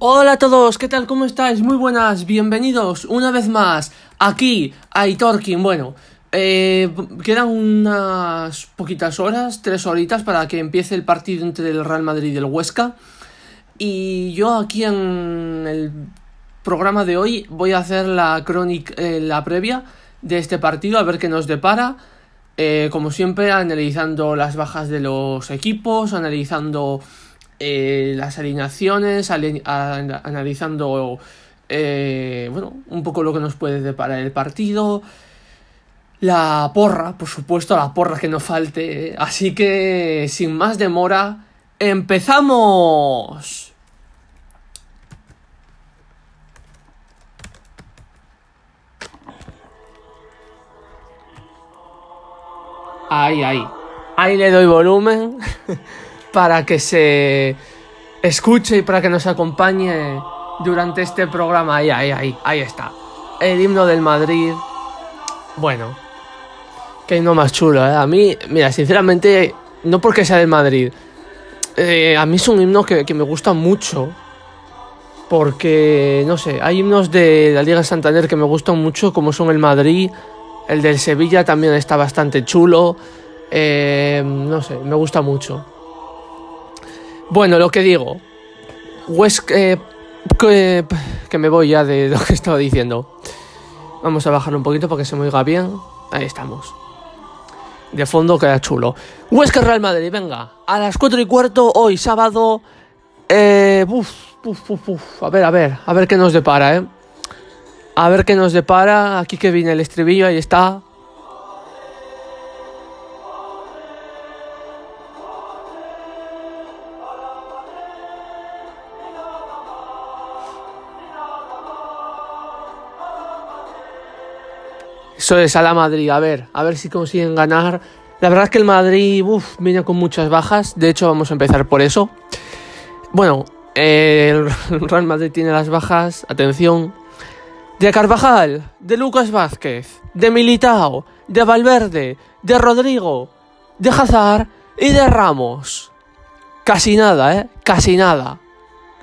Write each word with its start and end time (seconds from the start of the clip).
Hola 0.00 0.32
a 0.32 0.38
todos, 0.38 0.76
¿qué 0.76 0.88
tal? 0.88 1.06
¿Cómo 1.06 1.24
estáis? 1.24 1.60
Muy 1.60 1.76
buenas, 1.76 2.26
bienvenidos 2.26 3.04
una 3.04 3.30
vez 3.30 3.48
más 3.48 3.92
aquí 4.18 4.74
a 4.90 5.06
Itorkin. 5.06 5.62
Bueno, 5.62 5.94
eh, 6.32 6.90
quedan 7.22 7.46
unas 7.46 8.66
poquitas 8.74 9.20
horas, 9.20 9.62
tres 9.62 9.86
horitas 9.86 10.24
para 10.24 10.48
que 10.48 10.58
empiece 10.58 10.96
el 10.96 11.04
partido 11.04 11.46
entre 11.46 11.70
el 11.70 11.84
Real 11.84 12.02
Madrid 12.02 12.32
y 12.32 12.36
el 12.36 12.44
Huesca. 12.44 12.96
Y 13.78 14.32
yo 14.32 14.56
aquí 14.56 14.82
en 14.82 15.64
el 15.68 15.92
programa 16.64 17.04
de 17.04 17.16
hoy 17.16 17.46
voy 17.48 17.70
a 17.70 17.78
hacer 17.78 18.06
la 18.06 18.42
crónica, 18.44 18.94
eh, 18.96 19.20
la 19.20 19.44
previa 19.44 19.84
de 20.22 20.38
este 20.38 20.58
partido, 20.58 20.98
a 20.98 21.04
ver 21.04 21.20
qué 21.20 21.28
nos 21.28 21.46
depara. 21.46 21.98
Eh, 22.56 22.88
como 22.90 23.12
siempre, 23.12 23.52
analizando 23.52 24.34
las 24.34 24.56
bajas 24.56 24.88
de 24.88 24.98
los 24.98 25.52
equipos, 25.52 26.14
analizando 26.14 27.00
eh, 27.58 28.14
las 28.16 28.38
alineaciones, 28.38 29.30
analizando 29.30 31.18
eh, 31.68 32.48
bueno, 32.52 32.74
un 32.88 33.02
poco 33.02 33.22
lo 33.22 33.32
que 33.32 33.40
nos 33.40 33.54
puede 33.54 33.80
deparar 33.80 34.18
el 34.18 34.32
partido. 34.32 35.02
La 36.20 36.70
porra, 36.74 37.16
por 37.18 37.28
supuesto, 37.28 37.76
la 37.76 37.92
porra 37.92 38.18
que 38.18 38.28
no 38.28 38.40
falte. 38.40 39.14
Así 39.18 39.54
que, 39.54 40.26
sin 40.28 40.56
más 40.56 40.78
demora, 40.78 41.44
¡empezamos! 41.78 43.72
Ahí, 53.10 53.42
ahí. 53.42 53.64
Ahí 54.16 54.36
le 54.36 54.50
doy 54.50 54.66
volumen. 54.66 55.38
para 56.34 56.66
que 56.66 56.80
se 56.80 57.54
escuche 58.20 58.78
y 58.78 58.82
para 58.82 59.00
que 59.00 59.08
nos 59.08 59.26
acompañe 59.26 60.20
durante 60.64 61.00
este 61.00 61.28
programa. 61.28 61.76
Ahí, 61.76 61.90
ahí, 61.90 62.10
ahí, 62.10 62.36
ahí 62.44 62.60
está. 62.60 62.90
El 63.40 63.60
himno 63.60 63.86
del 63.86 64.00
Madrid. 64.00 64.52
Bueno, 65.56 65.96
qué 67.06 67.16
himno 67.16 67.36
más 67.36 67.52
chulo, 67.52 67.86
¿eh? 67.86 67.94
A 67.94 68.06
mí, 68.08 68.36
mira, 68.50 68.72
sinceramente, 68.72 69.54
no 69.84 70.00
porque 70.00 70.24
sea 70.24 70.38
del 70.38 70.48
Madrid. 70.48 70.92
Eh, 71.76 72.16
a 72.16 72.26
mí 72.26 72.36
es 72.36 72.48
un 72.48 72.60
himno 72.60 72.84
que, 72.84 73.04
que, 73.06 73.14
me 73.14 73.22
gusta 73.22 73.52
mucho. 73.52 74.08
Porque, 75.28 76.24
no 76.26 76.36
sé, 76.36 76.58
hay 76.60 76.80
himnos 76.80 77.12
de 77.12 77.52
la 77.54 77.62
Liga 77.62 77.82
Santander 77.84 78.26
que 78.26 78.36
me 78.36 78.44
gustan 78.44 78.78
mucho, 78.82 79.12
como 79.12 79.32
son 79.32 79.50
el 79.50 79.58
Madrid. 79.58 80.10
El 80.68 80.82
del 80.82 80.98
Sevilla 80.98 81.44
también 81.44 81.74
está 81.74 81.96
bastante 81.96 82.44
chulo. 82.44 82.96
Eh, 83.52 84.22
no 84.24 84.60
sé, 84.62 84.76
me 84.78 84.96
gusta 84.96 85.22
mucho. 85.22 85.73
Bueno, 87.30 87.58
lo 87.58 87.70
que 87.70 87.80
digo. 87.80 88.20
Eh, 89.48 89.78
que, 91.28 91.38
me 91.38 91.48
voy 91.48 91.68
ya 91.68 91.84
de 91.84 92.08
lo 92.08 92.18
que 92.18 92.32
estaba 92.34 92.58
diciendo. 92.58 93.18
Vamos 94.02 94.26
a 94.26 94.30
bajar 94.30 94.54
un 94.54 94.62
poquito 94.62 94.88
para 94.88 95.00
que 95.00 95.04
se 95.04 95.16
me 95.16 95.22
oiga 95.22 95.42
bien. 95.42 95.74
Ahí 96.10 96.24
estamos. 96.24 96.74
De 97.92 98.06
fondo 98.06 98.38
queda 98.38 98.60
chulo. 98.60 98.94
Huesca 99.30 99.60
Real 99.60 99.80
Madrid, 99.80 100.10
venga. 100.10 100.52
A 100.66 100.78
las 100.78 100.98
4 100.98 101.20
y 101.20 101.26
cuarto, 101.26 101.70
hoy 101.74 101.96
sábado. 101.96 102.60
Eh, 103.28 103.86
uf, 103.88 104.10
uf, 104.44 104.88
uf, 104.88 105.22
A 105.22 105.30
ver, 105.30 105.44
a 105.44 105.50
ver, 105.50 105.78
a 105.84 105.92
ver 105.92 106.06
qué 106.06 106.16
nos 106.16 106.32
depara, 106.32 106.76
eh. 106.76 106.84
A 107.96 108.08
ver 108.08 108.24
qué 108.24 108.34
nos 108.34 108.52
depara. 108.52 109.18
Aquí 109.20 109.38
que 109.38 109.50
viene 109.50 109.72
el 109.72 109.80
estribillo, 109.80 110.26
ahí 110.26 110.36
está. 110.36 110.82
Eso 125.16 125.38
es 125.38 125.56
a 125.56 125.62
la 125.62 125.74
Madrid, 125.74 126.10
a 126.10 126.18
ver, 126.18 126.48
a 126.52 126.62
ver 126.62 126.76
si 126.76 126.88
consiguen 126.88 127.34
ganar. 127.34 127.80
La 128.20 128.28
verdad 128.28 128.44
es 128.44 128.50
que 128.50 128.58
el 128.58 128.64
Madrid 128.64 129.24
viene 129.58 129.84
con 129.84 129.96
muchas 129.96 130.28
bajas, 130.28 130.74
de 130.76 130.88
hecho 130.88 131.06
vamos 131.06 131.30
a 131.30 131.34
empezar 131.34 131.66
por 131.66 131.82
eso. 131.82 132.10
Bueno, 133.12 133.44
el 133.74 134.48
Real 134.70 135.04
Madrid 135.04 135.30
tiene 135.32 135.52
las 135.52 135.68
bajas, 135.68 136.26
atención, 136.28 136.94
de 137.78 137.92
Carvajal, 137.92 138.70
de 138.80 138.96
Lucas 138.96 139.30
Vázquez, 139.30 140.00
de 140.14 140.30
Militao, 140.30 141.04
de 141.28 141.44
Valverde, 141.44 142.16
de 142.42 142.58
Rodrigo, 142.58 143.30
de 143.78 143.90
Hazard 143.90 144.48
y 144.78 144.90
de 144.90 145.06
Ramos. 145.06 145.92
Casi 146.64 146.96
nada, 146.96 147.36
¿eh? 147.36 147.48
Casi 147.62 147.96
nada. 147.96 148.40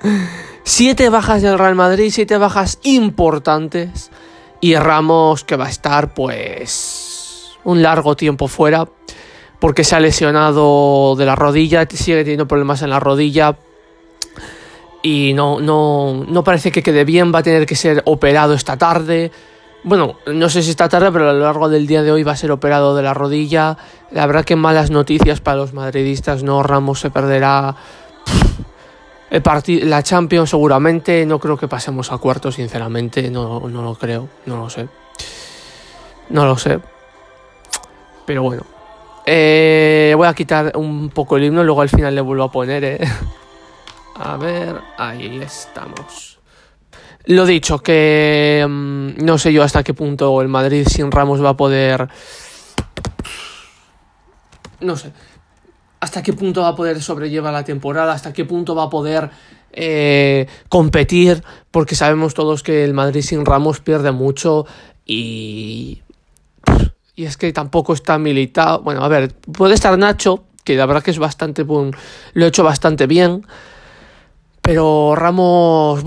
Siete 0.64 1.08
bajas 1.08 1.42
del 1.42 1.58
Real 1.58 1.74
Madrid, 1.74 2.10
siete 2.12 2.38
bajas 2.38 2.78
importantes. 2.82 4.10
Y 4.62 4.76
Ramos 4.76 5.42
que 5.42 5.56
va 5.56 5.66
a 5.66 5.68
estar 5.68 6.14
pues 6.14 7.58
un 7.64 7.82
largo 7.82 8.14
tiempo 8.16 8.46
fuera 8.46 8.88
porque 9.58 9.82
se 9.82 9.96
ha 9.96 10.00
lesionado 10.00 11.16
de 11.16 11.26
la 11.26 11.34
rodilla, 11.34 11.86
sigue 11.90 12.22
teniendo 12.22 12.46
problemas 12.46 12.80
en 12.82 12.90
la 12.90 13.00
rodilla 13.00 13.58
y 15.02 15.32
no, 15.34 15.60
no, 15.60 16.24
no 16.28 16.44
parece 16.44 16.70
que 16.70 16.82
quede 16.82 17.04
bien, 17.04 17.34
va 17.34 17.40
a 17.40 17.42
tener 17.42 17.66
que 17.66 17.74
ser 17.74 18.02
operado 18.06 18.54
esta 18.54 18.76
tarde. 18.76 19.32
Bueno, 19.82 20.18
no 20.26 20.48
sé 20.48 20.62
si 20.62 20.70
esta 20.70 20.88
tarde, 20.88 21.10
pero 21.10 21.28
a 21.28 21.32
lo 21.32 21.40
largo 21.40 21.68
del 21.68 21.88
día 21.88 22.04
de 22.04 22.12
hoy 22.12 22.22
va 22.22 22.32
a 22.32 22.36
ser 22.36 22.52
operado 22.52 22.94
de 22.94 23.02
la 23.02 23.14
rodilla. 23.14 23.76
La 24.12 24.26
verdad 24.26 24.44
que 24.44 24.54
malas 24.54 24.92
noticias 24.92 25.40
para 25.40 25.56
los 25.56 25.72
madridistas, 25.72 26.44
¿no? 26.44 26.62
Ramos 26.62 27.00
se 27.00 27.10
perderá 27.10 27.74
la 29.32 30.02
Champions 30.02 30.50
seguramente, 30.50 31.24
no 31.24 31.38
creo 31.38 31.56
que 31.56 31.66
pasemos 31.66 32.12
a 32.12 32.18
cuartos, 32.18 32.56
sinceramente, 32.56 33.30
no, 33.30 33.60
no 33.68 33.82
lo 33.82 33.94
creo, 33.94 34.28
no 34.44 34.58
lo 34.58 34.68
sé. 34.68 34.88
No 36.28 36.44
lo 36.44 36.58
sé. 36.58 36.78
Pero 38.26 38.42
bueno. 38.42 38.64
Eh, 39.24 40.12
voy 40.16 40.26
a 40.26 40.34
quitar 40.34 40.76
un 40.76 41.08
poco 41.08 41.36
el 41.36 41.44
himno, 41.44 41.64
luego 41.64 41.80
al 41.80 41.88
final 41.88 42.14
le 42.14 42.20
vuelvo 42.20 42.44
a 42.44 42.52
poner, 42.52 42.84
eh. 42.84 43.00
A 44.16 44.36
ver, 44.36 44.78
ahí 44.98 45.40
estamos. 45.40 46.38
Lo 47.24 47.46
dicho, 47.46 47.78
que 47.78 48.66
mm, 48.68 49.24
no 49.24 49.38
sé 49.38 49.52
yo 49.52 49.62
hasta 49.62 49.82
qué 49.82 49.94
punto 49.94 50.42
el 50.42 50.48
Madrid 50.48 50.86
sin 50.86 51.10
Ramos 51.10 51.42
va 51.42 51.50
a 51.50 51.56
poder... 51.56 52.08
No 54.80 54.96
sé 54.96 55.12
hasta 56.02 56.20
qué 56.20 56.32
punto 56.32 56.62
va 56.62 56.68
a 56.68 56.74
poder 56.74 57.00
sobrellevar 57.00 57.52
la 57.52 57.62
temporada, 57.62 58.12
hasta 58.12 58.32
qué 58.32 58.44
punto 58.44 58.74
va 58.74 58.82
a 58.82 58.90
poder 58.90 59.30
eh, 59.70 60.48
competir, 60.68 61.44
porque 61.70 61.94
sabemos 61.94 62.34
todos 62.34 62.64
que 62.64 62.82
el 62.82 62.92
Madrid 62.92 63.22
sin 63.22 63.46
Ramos 63.46 63.78
pierde 63.78 64.10
mucho 64.10 64.66
y... 65.06 66.02
Y 67.14 67.24
es 67.26 67.36
que 67.36 67.52
tampoco 67.52 67.92
está 67.92 68.18
militado. 68.18 68.80
Bueno, 68.80 69.04
a 69.04 69.08
ver, 69.08 69.32
puede 69.34 69.74
estar 69.74 69.96
Nacho, 69.96 70.42
que 70.64 70.74
la 70.74 70.86
verdad 70.86 71.04
que 71.04 71.12
es 71.12 71.18
bastante... 71.18 71.64
Lo 71.64 71.92
ha 72.44 72.48
hecho 72.48 72.64
bastante 72.64 73.06
bien. 73.06 73.46
Pero 74.60 75.14
Ramos, 75.14 76.02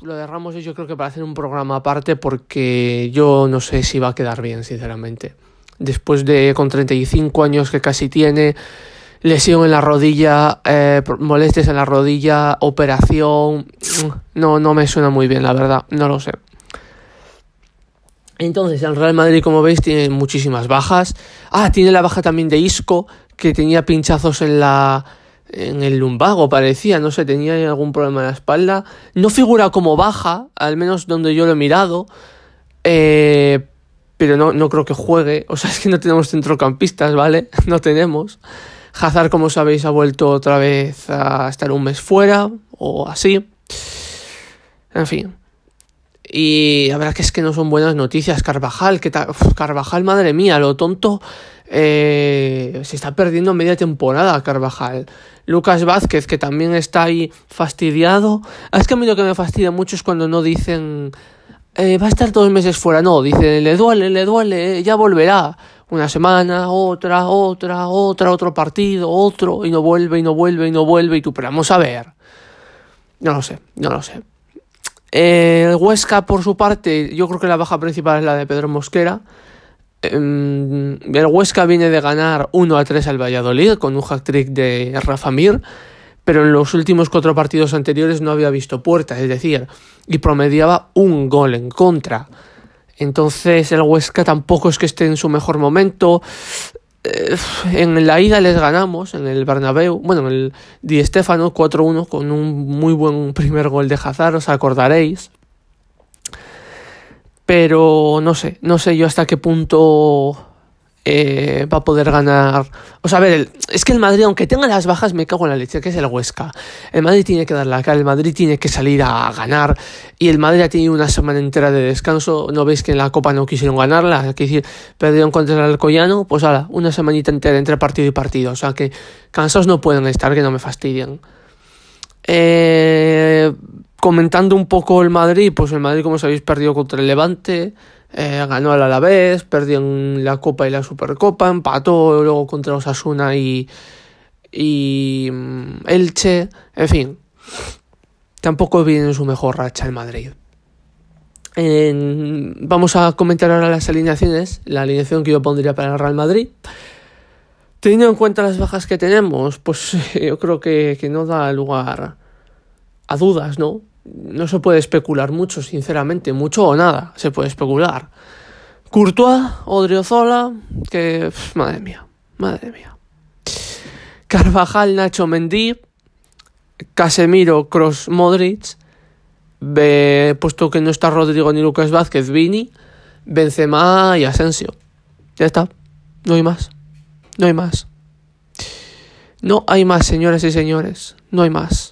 lo 0.00 0.14
de 0.14 0.26
Ramos 0.26 0.54
yo 0.54 0.74
creo 0.74 0.86
que 0.86 0.96
para 0.96 1.08
hacer 1.08 1.24
un 1.24 1.34
programa 1.34 1.76
aparte 1.76 2.16
porque 2.16 3.10
yo 3.12 3.48
no 3.50 3.60
sé 3.60 3.82
si 3.82 3.98
va 3.98 4.08
a 4.08 4.14
quedar 4.14 4.40
bien, 4.40 4.64
sinceramente. 4.64 5.34
Después 5.78 6.24
de 6.24 6.54
con 6.56 6.70
35 6.70 7.42
años 7.42 7.70
que 7.70 7.82
casi 7.82 8.08
tiene, 8.08 8.54
lesión 9.26 9.64
en 9.64 9.72
la 9.72 9.80
rodilla, 9.80 10.60
eh, 10.64 11.02
molestias 11.18 11.66
en 11.66 11.74
la 11.74 11.84
rodilla, 11.84 12.58
operación. 12.60 13.66
No, 14.34 14.60
no 14.60 14.72
me 14.72 14.86
suena 14.86 15.10
muy 15.10 15.26
bien, 15.26 15.42
la 15.42 15.52
verdad, 15.52 15.84
no 15.90 16.06
lo 16.06 16.20
sé. 16.20 16.30
Entonces, 18.38 18.82
el 18.82 18.94
Real 18.94 19.14
Madrid, 19.14 19.42
como 19.42 19.62
veis, 19.62 19.80
tiene 19.80 20.10
muchísimas 20.10 20.68
bajas. 20.68 21.16
Ah, 21.50 21.72
tiene 21.72 21.90
la 21.90 22.02
baja 22.02 22.22
también 22.22 22.48
de 22.48 22.58
Isco, 22.58 23.08
que 23.36 23.52
tenía 23.52 23.84
pinchazos 23.84 24.42
en 24.42 24.60
la. 24.60 25.04
en 25.50 25.82
el 25.82 25.98
lumbago, 25.98 26.48
parecía, 26.48 27.00
no 27.00 27.10
sé, 27.10 27.24
tenía 27.24 27.54
algún 27.66 27.90
problema 27.90 28.20
en 28.20 28.26
la 28.28 28.32
espalda. 28.32 28.84
No 29.14 29.28
figura 29.28 29.70
como 29.70 29.96
baja, 29.96 30.46
al 30.54 30.76
menos 30.76 31.08
donde 31.08 31.34
yo 31.34 31.46
lo 31.46 31.52
he 31.52 31.56
mirado. 31.56 32.06
Eh, 32.84 33.66
pero 34.18 34.36
no, 34.36 34.52
no 34.52 34.68
creo 34.68 34.84
que 34.84 34.94
juegue. 34.94 35.46
O 35.48 35.56
sea, 35.56 35.70
es 35.70 35.80
que 35.80 35.88
no 35.88 35.98
tenemos 35.98 36.28
centrocampistas, 36.28 37.14
¿vale? 37.16 37.50
No 37.66 37.80
tenemos. 37.80 38.38
Hazard, 38.98 39.30
como 39.30 39.50
sabéis, 39.50 39.84
ha 39.84 39.90
vuelto 39.90 40.30
otra 40.30 40.58
vez 40.58 41.10
a 41.10 41.48
estar 41.48 41.70
un 41.70 41.82
mes 41.82 42.00
fuera 42.00 42.50
o 42.78 43.08
así. 43.08 43.46
En 44.94 45.06
fin. 45.06 45.34
Y 46.28 46.86
la 46.88 46.98
verdad 46.98 47.14
que 47.14 47.22
es 47.22 47.30
que 47.30 47.42
no 47.42 47.52
son 47.52 47.70
buenas 47.70 47.94
noticias. 47.94 48.42
Carvajal, 48.42 49.00
que 49.00 49.10
Carvajal, 49.54 50.04
madre 50.04 50.32
mía, 50.32 50.58
lo 50.58 50.76
tonto. 50.76 51.20
Eh, 51.68 52.80
se 52.84 52.96
está 52.96 53.14
perdiendo 53.14 53.52
media 53.54 53.76
temporada 53.76 54.42
Carvajal. 54.42 55.06
Lucas 55.44 55.84
Vázquez, 55.84 56.26
que 56.26 56.38
también 56.38 56.74
está 56.74 57.04
ahí 57.04 57.32
fastidiado. 57.48 58.42
Es 58.72 58.86
que 58.86 58.94
a 58.94 58.96
mí 58.96 59.06
lo 59.06 59.14
que 59.14 59.22
me 59.22 59.34
fastidia 59.34 59.70
mucho 59.70 59.94
es 59.94 60.02
cuando 60.02 60.26
no 60.26 60.42
dicen 60.42 61.12
eh, 61.74 61.98
va 61.98 62.06
a 62.06 62.08
estar 62.08 62.32
dos 62.32 62.50
meses 62.50 62.76
fuera. 62.76 63.02
No, 63.02 63.22
dicen 63.22 63.62
le 63.62 63.76
duele, 63.76 64.10
le 64.10 64.24
duele, 64.24 64.82
ya 64.82 64.96
volverá 64.96 65.56
una 65.90 66.08
semana, 66.08 66.70
otra, 66.70 67.26
otra, 67.26 67.88
otra, 67.88 68.32
otro 68.32 68.52
partido, 68.52 69.08
otro, 69.08 69.64
y 69.64 69.70
no 69.70 69.82
vuelve, 69.82 70.18
y 70.18 70.22
no 70.22 70.34
vuelve, 70.34 70.68
y 70.68 70.70
no 70.70 70.84
vuelve, 70.84 71.18
y 71.18 71.22
tú, 71.22 71.32
pero 71.32 71.48
vamos 71.48 71.70
a 71.70 71.78
ver. 71.78 72.06
No 73.20 73.32
lo 73.32 73.42
sé, 73.42 73.58
no 73.76 73.90
lo 73.90 74.02
sé. 74.02 74.22
El 75.10 75.76
Huesca, 75.76 76.26
por 76.26 76.42
su 76.42 76.56
parte, 76.56 77.14
yo 77.14 77.28
creo 77.28 77.40
que 77.40 77.46
la 77.46 77.56
baja 77.56 77.78
principal 77.78 78.18
es 78.18 78.24
la 78.24 78.36
de 78.36 78.46
Pedro 78.46 78.68
Mosquera. 78.68 79.20
Em, 80.02 80.98
el 81.14 81.26
Huesca 81.26 81.64
viene 81.66 81.88
de 81.88 82.00
ganar 82.00 82.48
1 82.52 82.76
a 82.76 82.84
3 82.84 83.06
al 83.06 83.20
Valladolid 83.20 83.74
con 83.74 83.94
un 83.94 84.02
hack 84.02 84.24
trick 84.24 84.48
de 84.48 84.98
Rafa 85.02 85.30
Mir, 85.30 85.62
pero 86.24 86.44
en 86.44 86.52
los 86.52 86.74
últimos 86.74 87.08
cuatro 87.08 87.34
partidos 87.34 87.72
anteriores 87.72 88.20
no 88.20 88.32
había 88.32 88.50
visto 88.50 88.82
puerta, 88.82 89.18
es 89.18 89.28
decir, 89.28 89.68
y 90.08 90.18
promediaba 90.18 90.90
un 90.94 91.28
gol 91.28 91.54
en 91.54 91.70
contra. 91.70 92.28
Entonces 92.98 93.70
el 93.72 93.82
Huesca 93.82 94.24
tampoco 94.24 94.68
es 94.68 94.78
que 94.78 94.86
esté 94.86 95.06
en 95.06 95.16
su 95.16 95.28
mejor 95.28 95.58
momento. 95.58 96.22
Eh, 97.04 97.36
en 97.72 98.06
la 98.06 98.20
ida 98.20 98.40
les 98.40 98.58
ganamos, 98.58 99.14
en 99.14 99.26
el 99.26 99.44
Bernabéu, 99.44 99.98
bueno, 99.98 100.22
en 100.22 100.26
el 100.28 100.52
Di 100.82 101.04
Stéfano 101.04 101.52
4-1 101.52 102.08
con 102.08 102.30
un 102.30 102.66
muy 102.66 102.92
buen 102.92 103.32
primer 103.34 103.68
gol 103.68 103.88
de 103.88 103.98
Hazard, 104.02 104.36
os 104.36 104.48
acordaréis. 104.48 105.30
Pero 107.44 108.18
no 108.22 108.34
sé, 108.34 108.58
no 108.60 108.78
sé 108.78 108.96
yo 108.96 109.06
hasta 109.06 109.26
qué 109.26 109.36
punto 109.36 110.36
eh, 111.08 111.68
va 111.72 111.78
a 111.78 111.84
poder 111.84 112.10
ganar. 112.10 112.66
O 113.00 113.08
sea, 113.08 113.20
ver, 113.20 113.48
es 113.68 113.84
que 113.84 113.92
el 113.92 114.00
Madrid, 114.00 114.24
aunque 114.24 114.48
tenga 114.48 114.66
las 114.66 114.86
bajas, 114.86 115.14
me 115.14 115.24
cago 115.24 115.46
en 115.46 115.50
la 115.50 115.56
leche, 115.56 115.80
que 115.80 115.90
es 115.90 115.94
el 115.94 116.04
Huesca. 116.06 116.50
El 116.92 117.02
Madrid 117.02 117.24
tiene 117.24 117.46
que 117.46 117.54
dar 117.54 117.64
la 117.64 117.80
cara, 117.80 117.96
el 117.96 118.04
Madrid 118.04 118.34
tiene 118.34 118.58
que 118.58 118.68
salir 118.68 119.00
a 119.04 119.30
ganar. 119.30 119.78
Y 120.18 120.30
el 120.30 120.40
Madrid 120.40 120.62
ha 120.62 120.68
tenido 120.68 120.92
una 120.92 121.08
semana 121.08 121.38
entera 121.38 121.70
de 121.70 121.80
descanso. 121.80 122.48
¿No 122.52 122.64
veis 122.64 122.82
que 122.82 122.90
en 122.90 122.98
la 122.98 123.10
Copa 123.10 123.32
no 123.32 123.46
quisieron 123.46 123.76
ganarla? 123.76 124.34
Que 124.34 124.64
perdieron 124.98 125.30
contra 125.30 125.54
el 125.54 125.60
Alcoyano. 125.60 126.24
Pues 126.24 126.42
ahora, 126.42 126.66
una 126.70 126.90
semanita 126.90 127.30
entera 127.30 127.56
entre 127.56 127.76
partido 127.76 128.08
y 128.08 128.10
partido. 128.10 128.50
O 128.50 128.56
sea 128.56 128.72
que 128.72 128.90
cansados 129.30 129.68
no 129.68 129.80
pueden 129.80 130.08
estar, 130.08 130.34
que 130.34 130.42
no 130.42 130.50
me 130.50 130.58
fastidien. 130.58 131.20
Eh, 132.26 133.52
comentando 134.00 134.56
un 134.56 134.66
poco 134.66 135.02
el 135.02 135.10
Madrid, 135.10 135.52
pues 135.54 135.70
el 135.70 135.78
Madrid, 135.78 136.02
como 136.02 136.18
sabéis, 136.18 136.40
perdió 136.40 136.74
contra 136.74 137.00
el 137.00 137.06
Levante. 137.06 137.74
Eh, 138.18 138.46
ganó 138.48 138.72
al 138.72 138.80
Alavés, 138.80 139.44
perdió 139.44 139.76
en 139.76 140.24
la 140.24 140.38
Copa 140.38 140.66
y 140.66 140.70
la 140.70 140.82
Supercopa, 140.82 141.50
empató 141.50 142.22
luego 142.22 142.46
contra 142.46 142.74
Osasuna 142.74 143.36
y, 143.36 143.68
y 144.50 145.28
mm, 145.30 145.86
Elche, 145.86 146.48
en 146.74 146.88
fin, 146.88 147.18
tampoco 148.40 148.84
viene 148.84 149.08
en 149.08 149.14
su 149.14 149.26
mejor 149.26 149.58
racha 149.58 149.84
el 149.84 149.92
Madrid. 149.92 150.30
vamos 151.54 152.96
a 152.96 153.12
comentar 153.12 153.50
ahora 153.50 153.68
las 153.68 153.86
alineaciones, 153.90 154.62
la 154.64 154.80
alineación 154.80 155.22
que 155.22 155.32
yo 155.32 155.42
pondría 155.42 155.74
para 155.74 155.92
el 155.92 155.98
Real 155.98 156.14
Madrid. 156.14 156.48
Teniendo 157.80 158.08
en 158.08 158.14
cuenta 158.14 158.42
las 158.42 158.56
bajas 158.56 158.86
que 158.86 158.96
tenemos, 158.96 159.58
pues 159.58 159.94
yo 160.14 160.38
creo 160.38 160.58
que, 160.58 160.96
que 160.98 161.10
no 161.10 161.26
da 161.26 161.52
lugar 161.52 162.16
a 163.08 163.16
dudas, 163.18 163.58
¿no? 163.58 163.82
No 164.14 164.46
se 164.48 164.60
puede 164.60 164.78
especular 164.78 165.32
mucho, 165.32 165.62
sinceramente, 165.62 166.32
mucho 166.32 166.64
o 166.64 166.76
nada 166.76 167.12
se 167.16 167.30
puede 167.30 167.48
especular. 167.48 168.08
Courtois, 168.90 169.50
Odriozola, 169.64 170.52
que 170.90 171.32
madre 171.54 171.80
mía, 171.80 172.06
madre 172.38 172.72
mía. 172.72 172.96
Carvajal, 174.28 174.96
Nacho 174.96 175.26
Mendy, 175.26 175.76
Casemiro, 176.94 177.68
Cross, 177.68 178.08
Modric, 178.08 178.76
puesto 180.40 180.70
que 180.70 180.80
no 180.80 180.90
está 180.90 181.10
Rodrigo 181.10 181.52
ni 181.52 181.60
Lucas 181.62 181.90
Vázquez, 181.90 182.30
Vini, 182.30 182.70
Benzema 183.24 184.16
y 184.18 184.24
Asensio. 184.24 184.74
Ya 185.36 185.46
está, 185.46 185.68
no 186.24 186.34
hay 186.34 186.42
más, 186.42 186.70
no 187.38 187.46
hay 187.46 187.52
más. 187.52 187.88
No 189.42 189.64
hay 189.68 189.84
más, 189.84 190.06
señoras 190.06 190.42
y 190.44 190.50
señores, 190.50 191.14
no 191.30 191.42
hay 191.42 191.50
más 191.50 191.85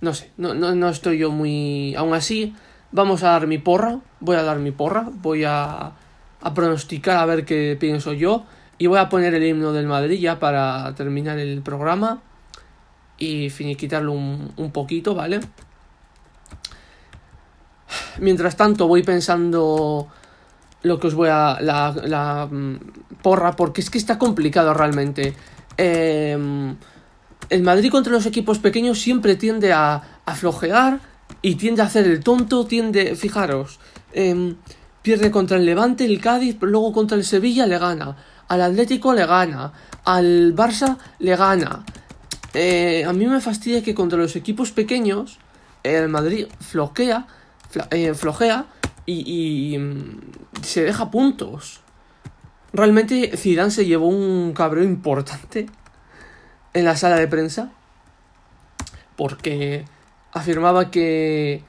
no 0.00 0.14
sé, 0.14 0.30
no, 0.36 0.54
no, 0.54 0.74
no 0.74 0.88
estoy 0.88 1.18
yo 1.18 1.30
muy... 1.30 1.94
Aún 1.96 2.14
así, 2.14 2.54
vamos 2.92 3.22
a 3.22 3.28
dar 3.30 3.46
mi 3.46 3.58
porra, 3.58 4.00
voy 4.20 4.36
a 4.36 4.42
dar 4.42 4.58
mi 4.58 4.70
porra, 4.70 5.08
voy 5.10 5.44
a, 5.44 5.92
a 6.40 6.54
pronosticar 6.54 7.16
a 7.16 7.26
ver 7.26 7.44
qué 7.44 7.76
pienso 7.78 8.12
yo 8.12 8.44
y 8.78 8.86
voy 8.86 8.98
a 8.98 9.08
poner 9.08 9.34
el 9.34 9.44
himno 9.44 9.72
del 9.72 9.86
Madrid 9.86 10.20
ya 10.20 10.38
para 10.38 10.94
terminar 10.94 11.38
el 11.38 11.62
programa 11.62 12.22
y 13.18 13.50
finiquitarlo 13.50 14.12
un, 14.12 14.52
un 14.56 14.70
poquito, 14.70 15.14
¿vale? 15.14 15.40
Mientras 18.20 18.56
tanto 18.56 18.86
voy 18.86 19.02
pensando 19.02 20.08
lo 20.82 21.00
que 21.00 21.06
os 21.08 21.14
voy 21.14 21.28
a... 21.28 21.58
la, 21.60 21.94
la 22.04 22.46
mm, 22.50 22.78
porra, 23.22 23.56
porque 23.56 23.80
es 23.80 23.90
que 23.90 23.98
está 23.98 24.18
complicado 24.18 24.72
realmente. 24.74 25.34
Eh, 25.76 26.74
el 27.50 27.62
Madrid 27.62 27.90
contra 27.90 28.12
los 28.12 28.26
equipos 28.26 28.58
pequeños 28.58 29.00
siempre 29.00 29.36
tiende 29.36 29.72
a, 29.72 30.02
flojear 30.34 31.00
y 31.42 31.54
tiende 31.54 31.82
a 31.82 31.86
hacer 31.86 32.06
el 32.06 32.20
tonto, 32.22 32.66
tiende, 32.66 33.14
fijaros, 33.16 33.80
em, 34.12 34.56
pierde 35.02 35.30
contra 35.30 35.56
el 35.56 35.64
Levante, 35.64 36.04
el 36.04 36.20
Cádiz, 36.20 36.56
luego 36.60 36.92
contra 36.92 37.16
el 37.16 37.24
Sevilla 37.24 37.66
le 37.66 37.78
gana, 37.78 38.16
al 38.48 38.62
Atlético 38.62 39.14
le 39.14 39.24
gana, 39.26 39.72
al 40.04 40.54
Barça 40.54 40.98
le 41.18 41.36
gana. 41.36 41.84
Eh, 42.54 43.04
a 43.06 43.12
mí 43.12 43.26
me 43.26 43.40
fastidia 43.40 43.82
que 43.82 43.94
contra 43.94 44.18
los 44.18 44.36
equipos 44.36 44.72
pequeños 44.72 45.38
el 45.82 46.08
Madrid 46.08 46.46
floquea, 46.60 47.26
eh, 47.90 48.14
flojea 48.14 48.66
y, 49.06 49.76
mm, 49.78 50.62
se 50.62 50.84
deja 50.84 51.10
puntos. 51.10 51.80
Realmente 52.72 53.36
Zidane 53.36 53.70
se 53.70 53.86
llevó 53.86 54.08
un 54.08 54.52
cabreo 54.52 54.84
importante 54.84 55.66
en 56.78 56.84
la 56.84 56.96
sala 56.96 57.16
de 57.16 57.28
prensa 57.28 57.70
porque 59.16 59.84
afirmaba 60.32 60.90
que 60.90 61.62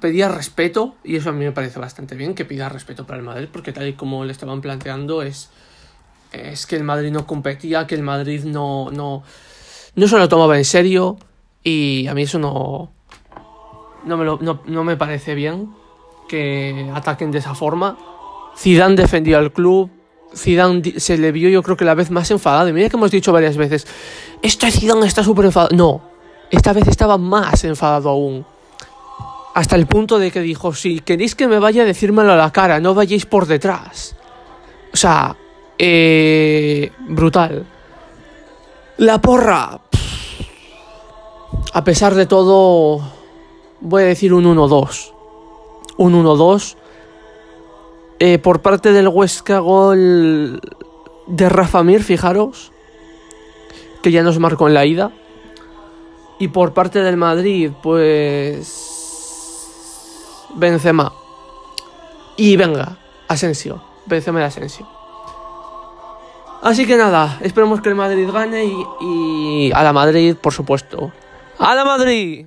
pedía 0.00 0.28
respeto 0.28 0.96
y 1.04 1.16
eso 1.16 1.30
a 1.30 1.32
mí 1.32 1.44
me 1.44 1.52
parece 1.52 1.78
bastante 1.78 2.14
bien 2.14 2.34
que 2.34 2.44
pida 2.44 2.68
respeto 2.68 3.06
para 3.06 3.18
el 3.18 3.24
Madrid 3.24 3.48
porque 3.50 3.72
tal 3.72 3.88
y 3.88 3.94
como 3.94 4.24
le 4.24 4.32
estaban 4.32 4.60
planteando 4.60 5.22
es 5.22 5.50
es 6.32 6.66
que 6.66 6.76
el 6.76 6.84
Madrid 6.84 7.10
no 7.10 7.26
competía 7.26 7.86
que 7.86 7.94
el 7.94 8.02
Madrid 8.02 8.44
no 8.44 8.90
no 8.90 9.22
no 9.94 10.08
se 10.08 10.18
lo 10.18 10.28
tomaba 10.28 10.58
en 10.58 10.64
serio 10.64 11.18
y 11.62 12.06
a 12.06 12.14
mí 12.14 12.22
eso 12.22 12.38
no 12.38 12.92
no 14.04 14.16
me, 14.16 14.24
no, 14.24 14.62
no 14.64 14.84
me 14.84 14.96
parece 14.96 15.34
bien 15.34 15.74
que 16.28 16.90
ataquen 16.94 17.30
de 17.30 17.38
esa 17.38 17.54
forma. 17.54 17.98
Zidane 18.56 18.94
defendió 18.94 19.36
al 19.36 19.52
club 19.52 19.90
Zidane 20.34 20.98
se 20.98 21.18
le 21.18 21.32
vio 21.32 21.48
yo 21.48 21.62
creo 21.62 21.76
que 21.76 21.84
la 21.84 21.94
vez 21.94 22.10
más 22.10 22.30
enfadado. 22.30 22.68
Y 22.68 22.72
mira 22.72 22.88
que 22.88 22.96
hemos 22.96 23.10
dicho 23.10 23.32
varias 23.32 23.56
veces, 23.56 23.86
este 24.42 24.70
Zidane 24.70 25.06
está 25.06 25.22
súper 25.22 25.46
enfadado. 25.46 25.76
No, 25.76 26.02
esta 26.50 26.72
vez 26.72 26.88
estaba 26.88 27.18
más 27.18 27.64
enfadado 27.64 28.10
aún. 28.10 28.44
Hasta 29.54 29.76
el 29.76 29.86
punto 29.86 30.18
de 30.18 30.30
que 30.30 30.40
dijo, 30.40 30.74
si 30.74 31.00
queréis 31.00 31.34
que 31.34 31.48
me 31.48 31.58
vaya, 31.58 31.84
decírmelo 31.84 32.32
a 32.32 32.36
la 32.36 32.52
cara, 32.52 32.78
no 32.78 32.94
vayáis 32.94 33.24
por 33.24 33.46
detrás. 33.46 34.14
O 34.92 34.96
sea, 34.96 35.36
eh, 35.78 36.92
brutal. 37.08 37.66
La 38.98 39.20
porra. 39.20 39.80
A 41.72 41.84
pesar 41.84 42.14
de 42.14 42.26
todo, 42.26 43.00
voy 43.80 44.02
a 44.02 44.06
decir 44.06 44.32
un 44.34 44.44
1-2. 44.44 45.12
Un 45.98 46.14
1-2 46.24 46.76
eh, 48.18 48.38
por 48.38 48.62
parte 48.62 48.92
del 48.92 49.08
Huesca, 49.08 49.58
gol 49.58 50.60
de 51.26 51.48
Rafa 51.48 51.82
Mir, 51.82 52.02
fijaros, 52.02 52.72
que 54.02 54.10
ya 54.10 54.22
nos 54.22 54.38
marcó 54.38 54.68
en 54.68 54.74
la 54.74 54.86
ida. 54.86 55.12
Y 56.38 56.48
por 56.48 56.74
parte 56.74 57.00
del 57.00 57.16
Madrid, 57.16 57.72
pues. 57.82 58.92
Benzema. 60.54 61.12
Y 62.36 62.56
venga, 62.56 62.98
Asensio. 63.28 63.82
Benzema 64.06 64.40
y 64.40 64.44
Asensio. 64.44 64.86
Así 66.62 66.86
que 66.86 66.96
nada, 66.96 67.38
esperemos 67.42 67.80
que 67.80 67.88
el 67.90 67.94
Madrid 67.94 68.28
gane 68.30 68.64
y, 68.64 68.84
y 69.00 69.72
a 69.72 69.82
la 69.82 69.92
Madrid, 69.92 70.36
por 70.36 70.52
supuesto. 70.52 71.12
¡A 71.58 71.74
la 71.74 71.84
Madrid! 71.84 72.46